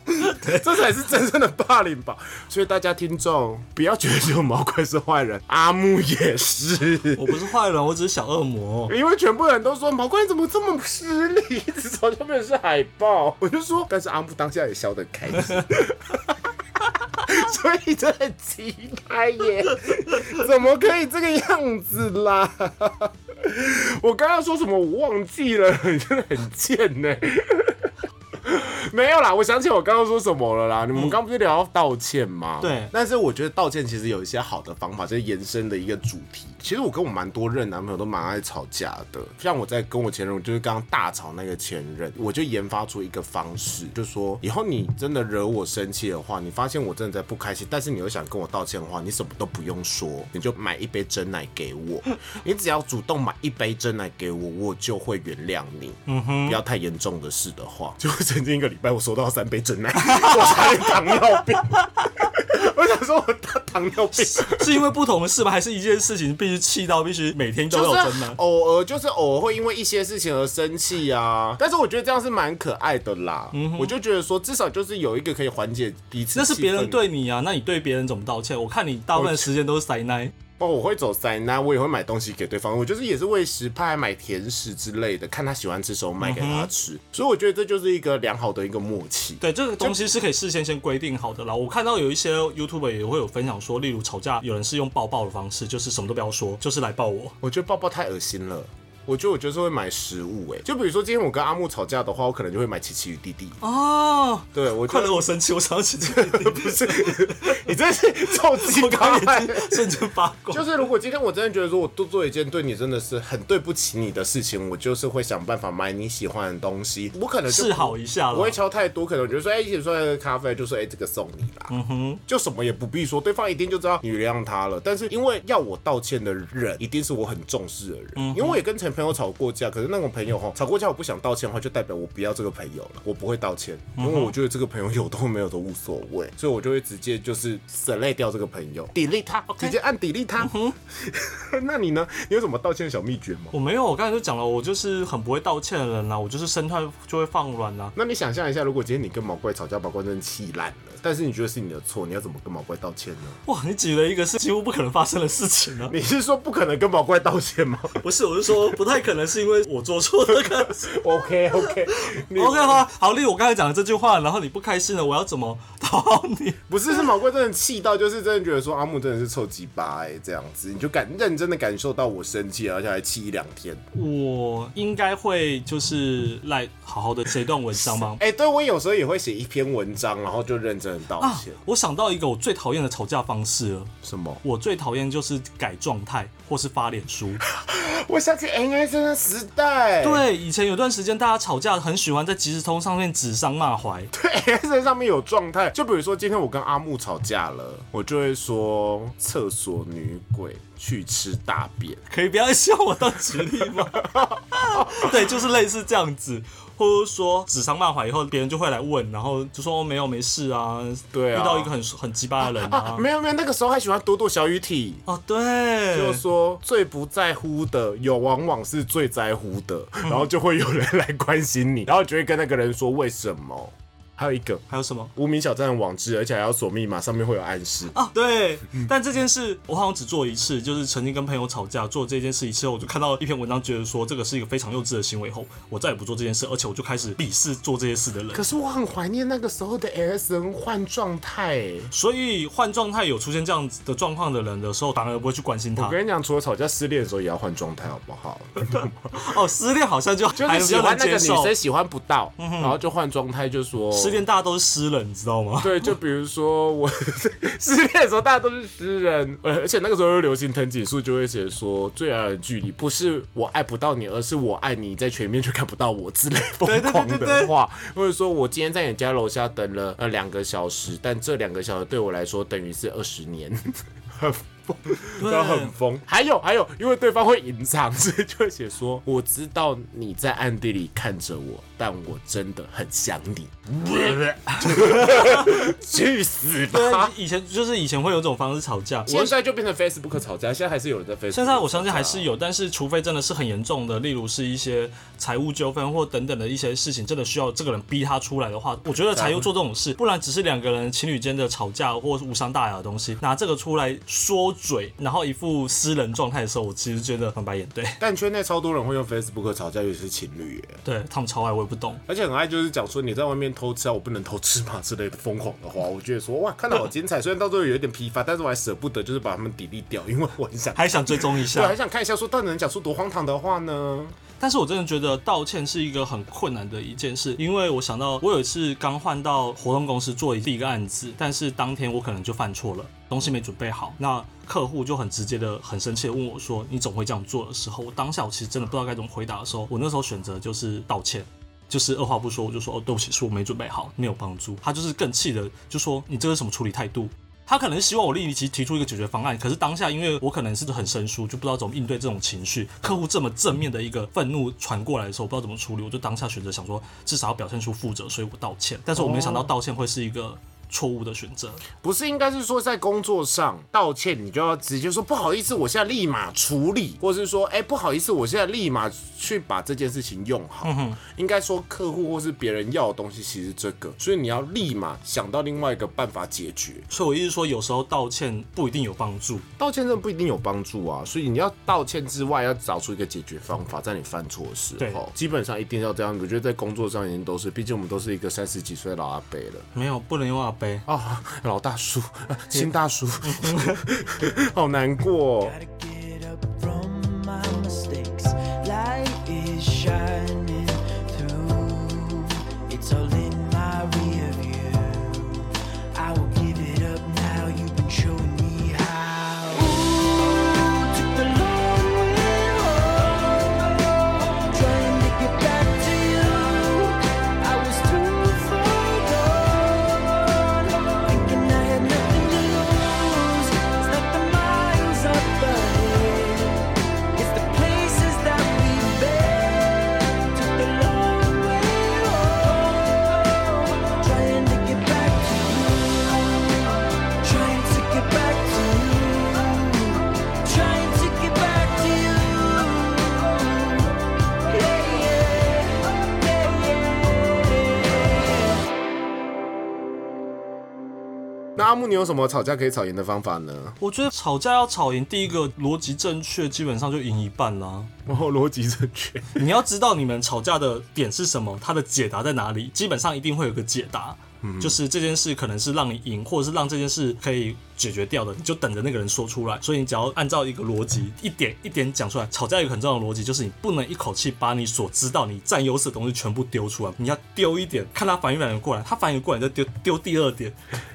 [0.64, 2.16] 这才是真正的霸凌吧。
[2.48, 6.98] 所以大家听众不要觉得只有毛怪是坏人，阿木也是。
[7.16, 8.92] 我不是坏人，我只是小恶魔。
[8.92, 15.56] 因为全部人都说毛怪怎么这么失礼，一直嘲笑别人是海豹，我就说，但是阿木当下也笑得很开心。
[17.52, 18.74] 所以真的很奇
[19.08, 19.64] 葩耶，
[20.46, 22.50] 怎么可以这个样子啦？
[24.02, 27.14] 我刚刚说什么我忘记了，你真的很贱呢。
[28.92, 30.84] 没有啦，我想起我刚刚说什么了啦。
[30.86, 32.58] 你们刚不是聊到道歉吗？
[32.62, 36.46] 对但是我觉得道歉其实有一些好的方法，就是延伸的一个主题。
[36.62, 52.02] 其实我跟我蛮多任男朋友都蛮爱吵架的，像我在跟我前任，就是刚刚大吵那个前任，我就研发出一个方式，就说以后你真的惹我生气的话，你发现我真的在不开心，但是你又想跟我道歉的话，你什么都不用说，你就买一杯真奶给我，
[52.44, 55.92] 你只要主动买一杯真奶给我，我就会原谅你。
[56.06, 61.56] 嗯哼，不要太严重的事的话， 就曾经一个礼拜我收到三杯真奶， 我差点糖尿病。
[62.76, 64.24] 我想说，我得糖尿病。
[64.24, 65.50] 是因为不同的事吗？
[65.50, 68.34] 还是一件事情必须气到必须每天都有就是真的？
[68.36, 71.56] 偶尔，就是偶尔会因为一些事情而生气啊。
[71.58, 73.50] 但是我觉得这样是蛮可爱的啦。
[73.78, 76.38] 我就觉得说，至少就是有一个可以缓解彼此。
[76.38, 76.90] 那是别人。
[76.90, 78.60] 对你啊，那你对别人怎么道歉？
[78.60, 80.30] 我看你大部分时间都是塞奶。
[80.60, 82.76] 哦，我会走塞那我也会买东西给对方。
[82.76, 86.98] 我就是也是喂食派买甜食之类的，看他喜欢吃什么买给他吃。
[87.10, 89.36] 所以我觉得这就是一个良好的一个默契。
[89.40, 91.54] 对，这个东西是可以事先先规定好的啦。
[91.54, 97.32] 我看到有一些 YouTube 也会有分享说，例如吵架，有人是用抱抱的方式，就是什么都不要说，就是来抱我。
[97.40, 98.62] 我觉得抱抱太恶心了。
[99.10, 103.50] 我觉得我就是会买食物、哎，就比如说今天我跟阿木吵架的话，我可能就会买奇奇与弟弟。
[103.58, 106.86] 哦，对，我快就惹我生气，我想要起这个不是，
[107.66, 110.56] 你真是臭鸡我刚刚刚眼睛瞬间发光。
[110.56, 117.10] 就是如果今天我真的觉得说我多做一件对你真的是很对不起你的事情，我就是会想办法买你喜欢的东西。
[117.20, 118.48] 我可能就示好一下不会。
[118.50, 121.66] 敲太多，可能我就说，哎、一起出来喝咖啡，就说，哎、这个送你啦。
[121.70, 124.80] 嗯哼，就什么也不必说，对方一定就知道你原谅他了。
[124.84, 128.10] 但是因为要我道歉的人，一定是我很重视的人。
[128.30, 140.46] 因为我也跟前朋友吵过架，可是那种朋友哈，吵过架我不想道歉的话，就代表我不要这个朋友了，我不会道歉，因为我觉得这个朋友有都没有都无所谓，所以我就会直接就是省略掉这个朋友，delete 他直接按 delete 他。
[141.62, 142.06] 那你呢？
[142.28, 143.46] 你有什么道歉的小秘诀吗？
[143.52, 147.90] 我没有，我刚才就讲了，我就是很不会道歉的人啦，我就是生态就会放软啦。
[147.94, 153.20] 那你想象一下，如果今天你跟毛怪吵架，毛怪真的气烂了，但是你觉得是你的错，你要怎么跟毛怪道歉呢？
[153.46, 160.66] 哇，你举了一个是几乎不可能发生的事情呢、 你是说不可能跟毛怪道歉吗不是，我是说不太可能是因为我做错这个。
[161.04, 161.86] OK OK，
[162.30, 166.50] 你 OK 好，好，例如我刚才讲的这句话，然后你不开心了，我要怎么讨好你？
[166.70, 173.76] 不是是毛怪真的气到，就是真的觉得说阿木真的是臭鸡巴哎，这样子你就感认真的感受到我生气，而且还气一两天。
[173.94, 178.16] 我应该会就是来好好的写一段文章吗？
[178.20, 183.84] 哎、对我有时候也会写一篇文章，然后就认真的道啊歉。，我想到一个我最讨厌的吵架方式了。
[184.02, 184.34] 什么？
[184.42, 187.28] 我最讨厌就是改状态或是发脸书。
[188.08, 194.02] 我想起 NSN 的时代，对，以前有段时间大家吵架很喜欢在即时通上面指桑骂槐。
[194.12, 201.96] 对 NSN 上面有状态，就比如说今天我跟阿木吵架了，我就会说厕所女鬼去吃大便。
[202.12, 203.86] 可以不要笑我到直立吗？
[205.12, 206.42] 对，就是类似这样子，
[206.80, 210.80] 或者说指桑骂槐以后，别人就会来问，然后就说、哦、没有没事啊，
[211.12, 214.94] 对啊遇到一个很很鸡巴的人啊 啊，，没有没有，那个时候还喜欢躲躲小雨体。
[215.04, 223.70] 哦对，就说最不在乎的，有往往是最在乎的，然后就会有人来关心你，然后就会跟那个人说为什么。
[224.20, 225.08] 还有一个还有什么？
[225.16, 227.88] 无名小站的网址，而且还要锁密码，上面会有暗示。
[227.94, 238.30] 啊，对，但这件事我好像只做一次，就是曾经跟朋友吵架，做这件事一次后，我就看到一篇文章，觉得说这个是一个非常幼稚的行为后，我再也不做这件事，而且我就开始鄙视做这些事的人。
[238.34, 241.80] 可是我很怀念那个时候的 SN 换状态欸。
[241.90, 245.86] 所以换状态有出现这样子的状况的人的时候，反而不会去关心他。
[245.86, 248.38] 我跟你讲，除了吵架失恋的时候也要换状态，好不好？
[249.34, 251.20] 哦，失恋好像就就喜欢那个。
[251.30, 255.60] 女生喜欢不到，然后就换状态，就说失恋大家都是诗人，你知道吗？
[255.62, 256.88] 对，就比如说我
[257.58, 273.50] 失恋的时候，大家都是诗人，呃，而且那个时候又流行藤井树，就会写说最远的距离不是我爱不到你，而是我爱你在前面却看不到我之类疯狂的话，或者说我今天在你家楼下等了呃两个小时，但这两个小时对我来说等于是二十年。
[275.20, 276.00] 很疯，很疯。
[276.04, 283.46] 还有还有，因为对方会隐藏，所以就会写说：“我知道你在暗地里看着我，但我真的很想你。
[285.80, 291.32] ”去死吧！，以前就是以前会有这种方式吵架，现在就变成 Facebook 吵架，现在还是有人在 Facebook。
[291.32, 311.98] 现在我相信还是有，但是除非真的是很严重的，例如是一些财务纠纷或等等的一些事情，真的需要这个人逼他出来的话， 我觉得才又做这种事，不然只是两个人情侣间的吵架或是无伤大雅的东西，拿这个出来说嘴，然后一副私人状态的时候，我其实觉得翻白眼，对， 但圈内超多人会用 Facebook 吵架，尤其是情侣耶，对他们超爱，我也不懂。
[312.06, 320.74] 而且很爱就是讲说你在外面偷吃啊，我不能偷吃嘛之类的疯狂的话，我觉得说哇，看到好精彩，虽然到最后有一点疲乏，但是我还舍不得就是把他们砥砺掉，因为我很想。
[320.76, 324.06] 还想追踪一对，下还，想看一下，说到底能讲出多荒唐的话呢？
[324.42, 341.24] 但是我真的觉得道歉是一个很困难的一件事，因为我想到我有一次刚换到活动公司做第一个案子，但是当天我可能就犯错了，东西没准备好，那客户就很直接的、很生气的问我说：“你总会这样做的时候，我当下我其实真的不知道该怎么回答的时候，我那时候选择就是道歉。
[341.68, 344.56] 就是二话不说，我就说哦，对不起，是我没准备好，没有帮助。
[344.60, 347.08] 他就是更气的，就说你这是什么处理态度？
[347.46, 352.68] 他可能希望我立即提出一个解决方案，可是当下因为我可能是很生疏，就不知道怎么应对这种情绪。
[352.82, 358.80] 客户这么正面的一个愤怒传过来的时候，我不知道怎么处理，我就当下选择想说，至少要表现出负责，所以我道歉。
[358.84, 360.36] 但是我没想到道歉会是一个
[360.70, 361.50] 错误的选择。
[361.82, 370.66] 不是应该是说在工作上道歉，你就要直接说不好意思，我现在立马处理，或是说哎、不好意思，我现在立马去把这件事情用好。
[371.16, 376.74] 应该说客户或是别人要的东西其实这个，所以你要立马想到另外一个办法解决。
[376.88, 379.38] 所以我一直说，有时候道歉不一定有帮助。
[379.58, 386.16] 道歉真的不一定有帮助啊，所以你要道歉之外，要找出一个解决方法，在你犯错的时候，基本上一定要这样。
[386.20, 389.54] 我觉得在工作上已经都是，毕竟我们都是一个三十几岁的老阿伯了。
[389.74, 390.80] 没有，不能用阿杯。
[390.86, 391.00] 哦，
[391.42, 392.00] 老大叔，
[392.48, 393.08] 新大叔，
[394.54, 395.52] 好难过、哦。
[451.70, 453.54] 阿木，你有什么吵架可以吵赢的方法呢？
[453.78, 457.80] 我觉得吵架要吵赢，第一个逻辑正确，基本上就赢一半啦。
[458.04, 464.16] 然后逻辑正确，你要知道你们吵架的点是什么，它的解答在哪里，基本上一定会有个解答。
[464.58, 469.58] 就是这件事可能是让你赢，或者是让这件事可以解决掉的，你就等着那个人说出来。
[469.60, 472.26] 所以你只要按照一个逻辑，一点一点讲出来。
[472.30, 480.50] 吵架有一个很重要的逻辑，就是你不能一口气把你所知道你占优势的东西全部丢出来，你要丢一点，看他反应反应过来，他反应过来你再丢丢第二点，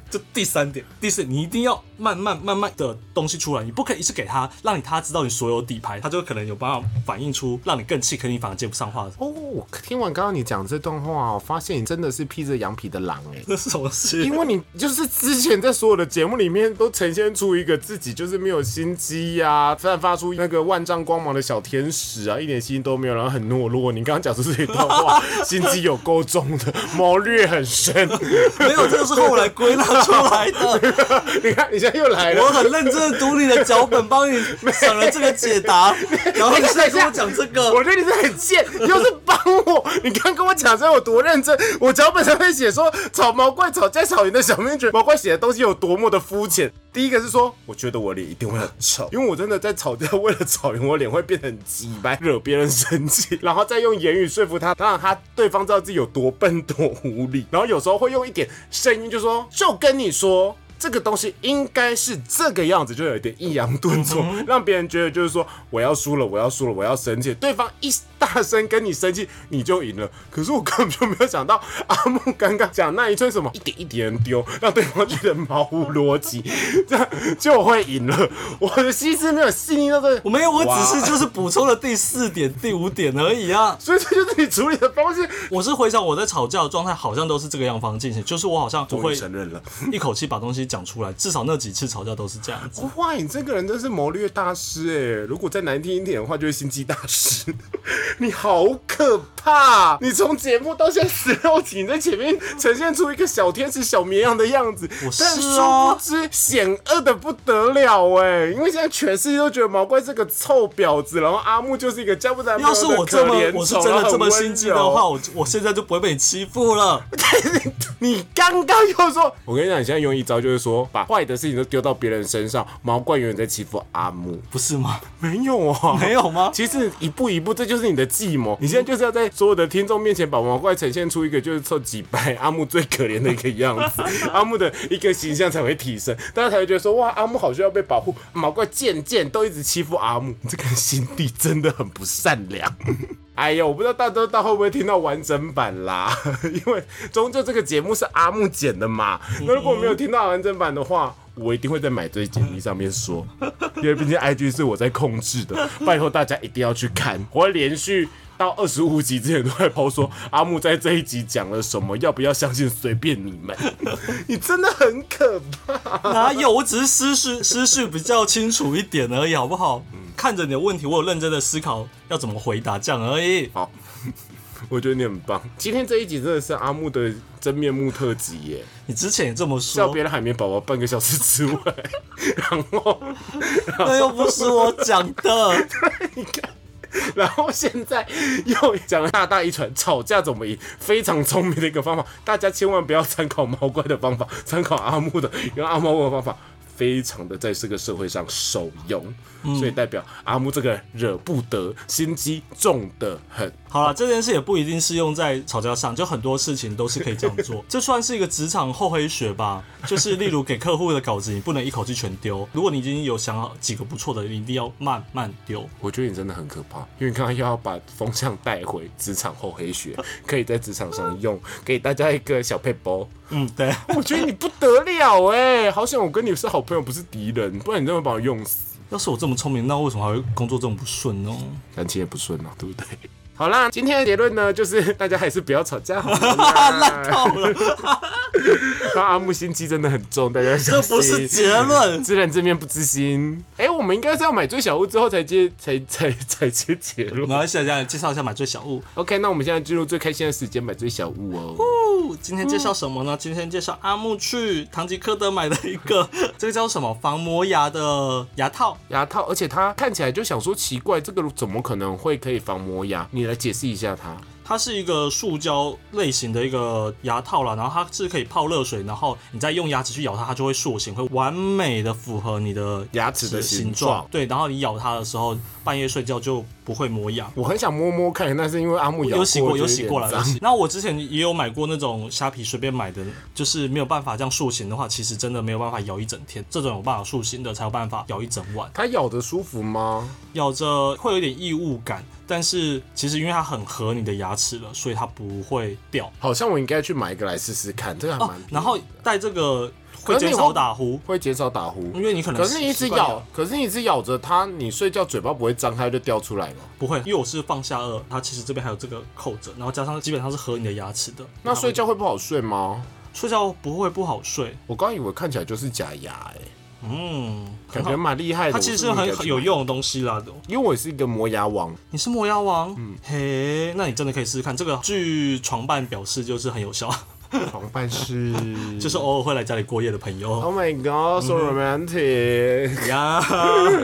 [0.09, 9.09] 就第三点、第四，你一定要慢慢慢慢的东西出来，你不可以一次给他，让你他知道你所有底牌，他就可能有办法反映出让你更气，可你反而接不上话。
[9.17, 14.23] 哦，我听完刚刚你讲这段话，我发现你真的是披着羊皮的狼哎、这是什么事？
[14.23, 23.91] 因为你就是之前在所有的节目里面都呈现出一个自己就是没有心机呀、散发出那个万丈光芒的小天使啊，一点心都没有，然后很懦弱。
[23.91, 28.07] 你刚刚讲出这一段话，心机有够重的，谋略很深。
[28.59, 30.81] 没有，这个是后来归纳出来的。
[31.43, 32.43] 你看，你现在又来了。
[32.43, 35.95] 我很认真的读你的脚本，帮你想了这个解答，
[36.35, 39.85] 然后你现在跟我讲这个，我觉得你是很贱，你又是帮我。
[40.03, 46.71] 你刚跟我讲这有多认真，我脚本上面写说草毛怪吵架吵赢的小面觉得毛怪写的东西有多么的肤浅。
[46.91, 60.55] 第一个是说，我觉得我脸一定会很臭，因为我真的在吵架，为了吵赢我脸会变得很鸡掰，惹别人生气，然后再用言语说服他，让他对方知道自己有多笨多无理，然后有时候会用一点声音就说，就跟你说。
[60.77, 67.33] 这个东西应该是这个样子，就有一点抑扬顿挫，让别人觉得就是说我要输了，我要输了，我要生气。
[67.35, 70.09] 对方一大声跟你生气，你就赢了。
[70.29, 76.43] 可是我根本就没有想到阿木刚刚讲那一串什么一点一点丢，让对方觉得毛无逻辑，
[76.87, 77.07] 这样
[77.39, 78.29] 就会赢了。
[78.59, 83.75] 我的心思没有细腻到这，我没有，我只是就是补充了第四点、第五点而已啊。
[83.79, 85.27] 所以这就是你处理的方式。
[85.49, 89.61] 我是回想我在吵架的状态，好像都是这个样方进行，就是我好像不会承认了，
[89.91, 92.81] 一口气把东西西讲出来，至少那几次吵架都是这样子。
[92.95, 95.25] 哇，你这个人真是谋略大师哎！
[95.27, 97.53] 如果再难听一点的话，就是心机大师。
[98.19, 99.97] 你好可怕！
[100.01, 108.47] 你从节目到现在十六集，你在前面呈现出一个小天使、小绵羊的样子，我是但殊啊不知险恶的不得了哎！
[108.47, 117.03] 因为现在全世界都觉得毛怪是个臭婊子，然后阿木就是一个交不男朋友要是我这么我是真的这么心机的话，我我现在就不会被你欺负了。
[117.99, 122.65] 你刚刚又说，我跟你讲，你现在用一招就是说，把坏的事情都丢到别人身上。
[122.81, 124.99] 毛怪永远在欺负阿木，不是吗？
[125.19, 126.51] 没有啊，没有吗？
[126.53, 128.57] 其实一步一步，这就是你的计谋。
[128.61, 134.01] 你现在就是要在所有的听众面前，把毛怪呈现出一个就是臭几白阿木最可怜的一个样子，
[134.31, 138.15] 阿木的一个形象才会提升，大家才会觉得说，哇，阿木好像要被保护。
[138.33, 142.75] 毛怪渐渐都一直欺负阿木，这个人心地真的很不善良。
[143.35, 146.11] 哎呀，我不知道大家到会不会听到完整版啦，
[146.43, 149.19] 因为终究这个节目是阿木剪的嘛。
[149.45, 153.27] 那如果没有听到完整版的话，我一定会在买醉简历上面说，
[153.77, 158.07] 因为毕竟 IG 是我在控制的，拜托大家一定要去看，我会连续。
[158.37, 163.55] 到二十五集之前都在抛说阿木在这一集讲了什么，要不要相信随便你们。
[164.27, 166.11] 你真的很可怕。
[166.11, 166.51] 哪有？
[166.51, 169.83] 我只是思绪思绪比较清楚一点而已，好不好？
[170.17, 173.49] 看着你的问题，我有认真的思考要怎么回答，这样而已。
[173.53, 173.69] 好，
[174.69, 175.41] 我觉得你很棒。
[175.57, 181.59] 今天这一集真的是阿木的真面目特辑耶，你之前也这么说，叫别人海绵宝宝半个小时之外，
[182.37, 183.01] 然后
[183.77, 185.67] 那又不是我讲的。
[186.15, 186.54] 你看。
[187.15, 188.07] 然后现在
[188.45, 196.37] 又讲了大大一传吵架怎么赢，非常聪明的一个方法，大家千万不要参考毛怪的方法，参考阿木的，因为阿木的方法
[196.75, 199.05] 非常的在这个社会上受用，
[199.57, 203.51] 所以代表阿木这个人惹不得，心机重的很。
[203.75, 207.61] 好了，这件事也不一定是用在吵架上，就很多事情都是可以这样做。
[207.67, 212.47] 这算是一个职场厚黑学吧，就是例如给客户的稿子，你不能一口气全丢。
[212.53, 215.67] 如果你已经有想好几个不错的，你一定要慢慢丢。
[215.81, 219.93] 我觉得你真的很可怕，因为你刚刚又要把风向带回职场厚黑学，
[220.25, 223.05] 可以在职场上用，给大家一个小配包。
[223.31, 223.75] 嗯，对。
[223.93, 228.77] 我觉得你不得了哎，好想我跟你是好朋友，不是敌人，不然你真的把我用死。
[228.89, 231.35] 要是我这么聪明，那为什么还会工作这么不顺呢？
[231.75, 232.87] 感情也不顺啊，对不对？
[233.37, 237.03] 好啦，今天的结论呢，就是大家还是不要吵架好了烂啦。
[237.11, 237.53] 透了，
[238.95, 240.89] 那阿木心机真的很重，大家小心。
[240.89, 242.01] 这不是结论。
[242.01, 243.43] 知人知面不知心。
[243.57, 247.27] 哎、我们应该是要买最小物之后才接才才才接结论。
[247.27, 248.81] 马来西亚介绍一下买最小物。
[248.93, 251.55] OK，那我们现在进入最开心的时间，买最小物哦。
[251.57, 253.17] 哦今天介绍什么呢？
[253.19, 256.07] 今天介绍阿木去唐吉诃德买了一个，
[256.37, 258.77] 这个叫什么防磨牙的牙套。
[258.89, 263.05] 牙套，而且它看起来就想说奇怪，这个怎么可能会可以防磨牙？
[263.11, 264.15] 你来解释一下它。
[264.47, 277.27] 它是一个塑胶类型的一个牙套啦，然后它是可以泡热水，然后你再用牙齿去咬它，它就会塑形，会完美的符合你的牙齿的形形状对，然后你咬它的时候，半夜睡觉就不会磨牙。
[277.33, 280.23] 我很想摸摸看，但是因为阿木咬有洗过，有洗过了。
[280.39, 283.03] 那我之前也有买过那种虾皮随便买的，
[283.33, 286.45] 就是没有办法这样塑形的话，其实真的没有办法咬一整天。
[286.51, 288.69] 这种有办法塑形的，才有办法咬一整晚。
[288.75, 290.07] 它咬的舒服吗？
[290.33, 296.11] 咬着会有点异物感，但是其实因为它很合你的牙齿了，所以它不会掉。
[296.19, 299.71] 好像我应该去买一个来试试看，这个还蛮然后戴这个
[300.03, 301.83] 会减少打呼，会减少打呼。
[301.93, 306.55] 因为你可能可是你一直咬，可是你一直咬着它，你睡觉嘴巴不会张开就掉出来了。
[306.77, 311.25] 不会，因为我是放下颚，它其实这边还有这个扣着，然后加上基本上是合你的牙齿的。
[311.43, 312.83] 那睡觉会不好睡吗？
[313.13, 316.41] 睡觉不会不好睡，我刚以为看起来就是假牙、哎，
[316.89, 318.53] 嗯，感觉蛮厉害的。
[318.53, 320.31] 它其实是很很有，用的东西啦的。
[320.47, 321.73] 因为我也是一个磨牙王。
[321.91, 324.55] 你是磨牙王，嗯嘿，那你真的可以试试看。
[324.55, 326.89] 这个据床伴表示就是很有效，
[327.51, 328.33] 床伴是，
[328.79, 333.21] 就是偶尔会来家里过夜的朋友 Oh my God, so romantic！、呀。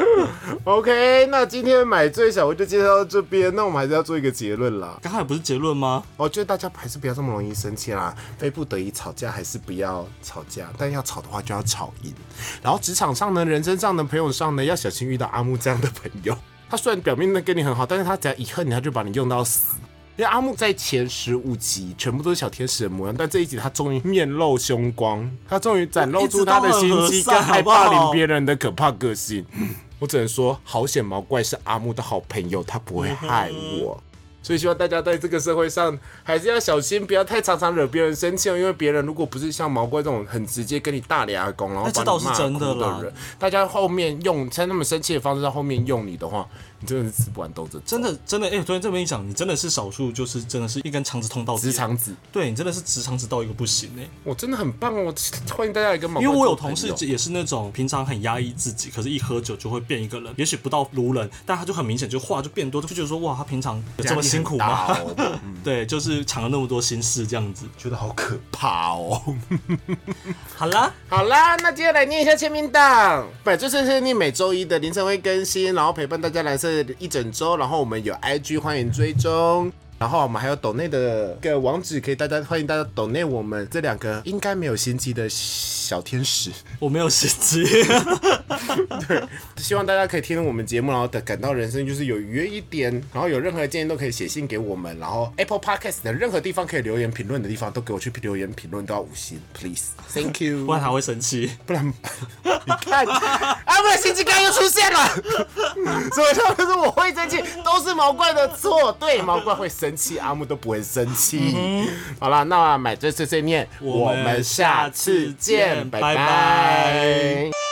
[0.64, 5.00] OK，那今天买最小我就介绍到这边，那我们还是要做一个结论啦。
[5.02, 6.04] 刚才不是结论吗？
[6.18, 12.14] 我觉得大家还是不要这么容易生气啦，非不得已吵架还是不要吵架，但要吵的话就要吵赢。
[12.62, 16.38] 然后职场上呢，人生上呢，朋友上呢，要小心遇到阿木这样的朋友。
[16.70, 19.76] 他虽然表面呢跟你很好，但是他只要一恨你，他就把你用到死。
[20.22, 29.44] 因为阿木在前十五集全部都是小天使的模样，但这一集他终于面露凶光，他终于展露出他的心机跟害霸凌别人的可怕个性。
[29.98, 33.50] 我只能说，好险毛怪是阿木的好朋友，他不会害
[33.82, 34.00] 我。
[34.44, 38.58] 所以希望大家在这个社会上还是要小心，不要太常常惹别人生气哦。
[38.58, 46.48] 因为别人如果不是像毛怪这种很直接跟你大俩公，然后哎这倒是把你骂真的的人，大家后面用像那么生气的方式在后面用你的话，
[46.82, 47.84] 你真的是吃不完兜着走。
[47.86, 55.14] 真的真的，哎、昨天这么一讲，你真的是少数，就是真的是一根肠子通到底直，肠子，对你真的是直肠子到一个不行哎、我真的很棒哦！
[55.56, 64.98] 欢迎大家来跟毛怪因为我有同事也是那种平常很压抑自己，可是一喝酒就会变一个人，也许不到如人，但他就很明显就话就变多，就觉得说哇，他平常有这么辛苦吗？
[65.64, 67.66] 对，就是藏了那么多心事这样子。
[67.78, 69.22] 觉得好可怕哦。
[70.58, 73.28] 好啦，好啦，那接下来念一下签名档。
[73.44, 77.58] 本周是你每周一的凌晨会更新，然后陪伴大家蓝色一整周。
[77.58, 86.50] 然后我们有 IG 欢迎追踪，然后我们还有抖内的个网址，可以大家欢迎大家抖内我们这两个应该没有心机的小天使。
[86.82, 87.64] 我没有心机，
[89.08, 89.24] 对
[89.58, 100.74] 希望大家可以听我们节目，然后的感到人生就是有愉悦一点，然后有任何建议都可以写信给我们，然后 Apple Podcast 的任何地方可以留言评论的地方都给我去留言评论，都要五星，please，thank you 不。
[100.74, 101.52] 然他会生气。
[101.68, 101.86] 不然
[102.44, 105.08] 你看，啊，不然心机刚又出现了，
[106.16, 108.92] 所以他们说我会生气，都是毛怪的错。
[108.94, 111.56] 对，毛怪会生气，阿木都不会生气。
[112.20, 116.16] 好了，那买这碎碎念，我们我们下次见，拜拜。
[116.16, 117.71] 拜拜